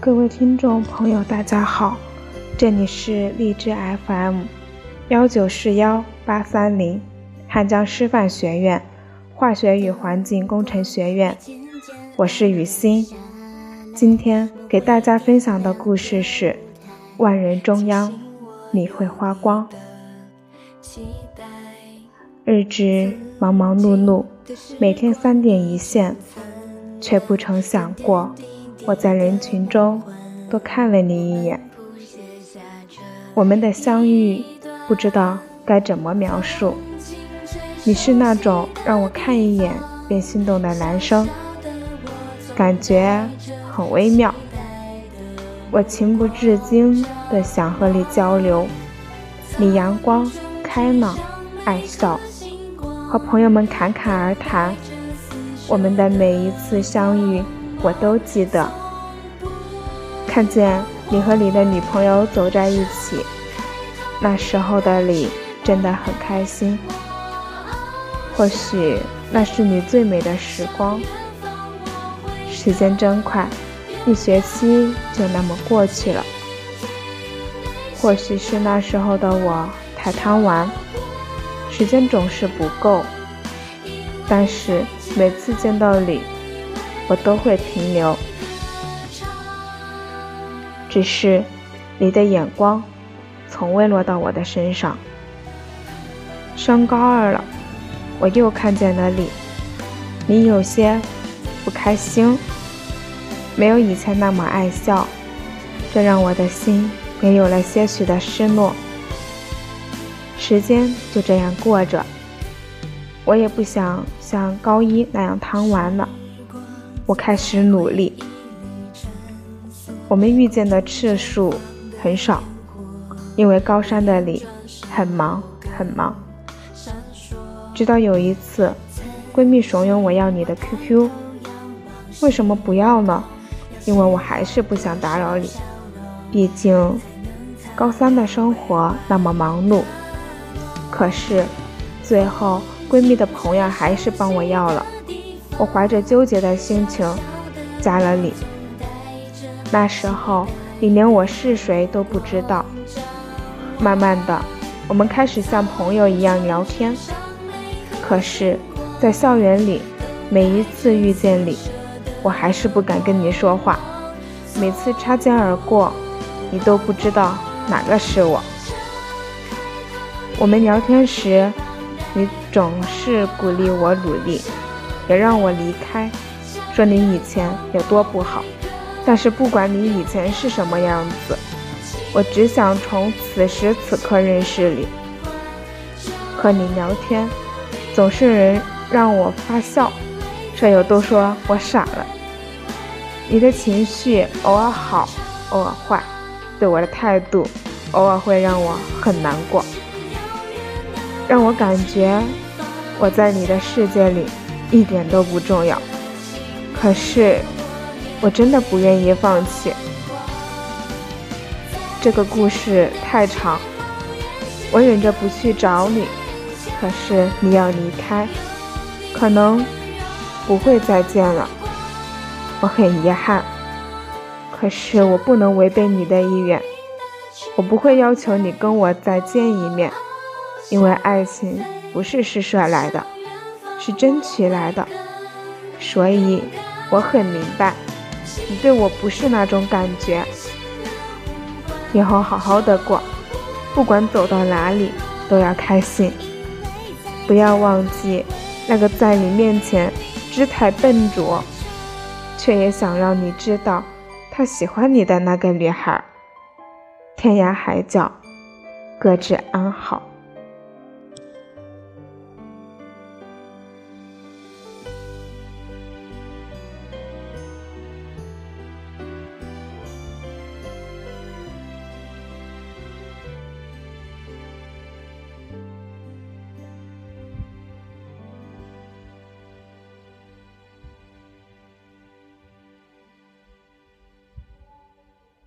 [0.00, 1.98] 各位听众朋友，大家好，
[2.56, 3.76] 这里是荔枝
[4.06, 4.44] FM
[5.10, 6.98] 幺九四幺八三零
[7.46, 8.80] 汉江师范学院
[9.34, 11.36] 化学与环境工程学院，
[12.16, 13.06] 我是雨欣。
[13.94, 16.46] 今天给大家分享的故事是
[17.18, 18.10] 《万人中央，
[18.70, 19.68] 你会花光》。
[22.46, 24.24] 日子忙忙碌碌，
[24.78, 26.16] 每天三点一线，
[27.02, 28.34] 却不曾想过。
[28.86, 30.02] 我在人群中
[30.48, 31.60] 多看了你一眼，
[33.34, 34.42] 我们的相遇
[34.88, 36.74] 不知道该怎么描述。
[37.84, 39.72] 你是那种让我看一眼
[40.08, 41.28] 便心动的男生，
[42.56, 43.24] 感觉
[43.70, 44.34] 很微妙。
[45.70, 48.66] 我情不自禁的想和你交流。
[49.56, 50.30] 你阳光
[50.64, 51.16] 开朗，
[51.64, 52.18] 爱笑，
[53.08, 54.74] 和朋友们侃侃而谈。
[55.68, 57.42] 我们的每一次相遇。
[57.82, 58.70] 我都记得，
[60.26, 63.24] 看见你和你的女朋友走在一起，
[64.20, 65.28] 那时候的你
[65.64, 66.78] 真的很开心。
[68.36, 68.98] 或许
[69.32, 71.00] 那是你最美的时光。
[72.50, 73.48] 时间真快，
[74.06, 76.22] 一学期就那么过去了。
[77.98, 80.70] 或许是那时候的我太贪玩，
[81.70, 83.02] 时间总是不够。
[84.28, 84.84] 但是
[85.16, 86.20] 每次见到你。
[87.10, 88.16] 我都会停留，
[90.88, 91.42] 只是
[91.98, 92.80] 你的眼光
[93.48, 94.96] 从未落到我的身上。
[96.54, 97.42] 升高二了，
[98.20, 99.28] 我又看见了你，
[100.28, 101.00] 你有些
[101.64, 102.38] 不开心，
[103.56, 105.04] 没有以前那么爱笑，
[105.92, 106.88] 这让我的心
[107.22, 108.72] 也有了些许的失落。
[110.38, 112.06] 时间就这样过着，
[113.24, 116.08] 我也不想像高一那样贪玩了。
[117.10, 118.12] 我开始努力。
[120.06, 121.52] 我们遇见的次数
[122.00, 122.40] 很少，
[123.34, 124.46] 因为高三的你
[124.92, 125.42] 很忙
[125.76, 126.14] 很忙。
[127.74, 128.72] 直到有一次，
[129.34, 131.10] 闺蜜怂恿我要你的 QQ，
[132.20, 133.24] 为什么不要呢？
[133.86, 135.50] 因为我还是不想打扰你，
[136.30, 136.96] 毕竟
[137.74, 139.82] 高三的生活那么忙碌。
[140.92, 141.44] 可是
[142.04, 144.86] 最后，闺蜜的朋友还是帮我要了。
[145.60, 147.06] 我怀着纠结的心情
[147.82, 148.32] 加了你。
[149.70, 150.46] 那时候
[150.78, 152.64] 你连我是谁都不知道。
[153.78, 154.40] 慢慢的，
[154.88, 156.96] 我们开始像朋友一样聊天。
[158.00, 158.58] 可是，
[158.98, 159.82] 在校园里，
[160.30, 161.58] 每一次遇见你，
[162.22, 163.78] 我还是不敢跟你说话。
[164.58, 165.92] 每次擦肩而过，
[166.50, 167.34] 你都不知道
[167.68, 168.42] 哪个是我。
[170.38, 171.52] 我们聊天时，
[172.14, 174.40] 你总是鼓励我努力。
[175.10, 176.08] 也让我离开，
[176.72, 178.44] 说你以前有多不好，
[179.04, 181.36] 但是不管你以前是什么样子，
[182.12, 184.86] 我只想从此时此刻认识你。
[186.36, 187.28] 和你聊天，
[187.92, 189.90] 总是能让我发笑，
[190.54, 192.06] 舍友都说我傻了。
[193.28, 195.08] 你的情绪偶尔好，
[195.50, 196.00] 偶尔坏，
[196.60, 197.44] 对我的态度
[197.90, 199.64] 偶尔会让我很难过，
[201.26, 202.22] 让我感觉
[203.00, 204.24] 我在你的世界里。
[204.70, 205.80] 一点都不重要，
[206.74, 207.38] 可是
[208.20, 209.72] 我真的不愿意放弃。
[212.00, 213.58] 这个故事太长，
[214.70, 216.06] 我忍着不去找你，
[216.80, 218.26] 可是你要离开，
[219.12, 219.64] 可能
[220.46, 221.48] 不会再见了。
[222.60, 223.42] 我很遗憾，
[224.58, 226.62] 可是我不能违背你的意愿，
[227.56, 229.92] 我不会要求你跟我再见一面，
[230.68, 233.04] 因为爱情不是施舍来的。
[233.80, 234.86] 是争取来的，
[235.80, 236.44] 所以
[236.90, 237.74] 我很明白，
[238.48, 240.22] 你对我不是那种感觉。
[241.92, 243.02] 以后好好的过，
[243.74, 244.92] 不管走到哪里
[245.28, 246.12] 都要开心。
[247.26, 248.24] 不要忘记
[248.68, 249.92] 那个在你面前
[250.30, 251.42] 姿态笨拙，
[252.36, 253.82] 却也想让你知道
[254.30, 256.04] 他喜欢你的那个女孩。
[257.16, 258.10] 天涯海角，
[258.98, 260.09] 各自安好。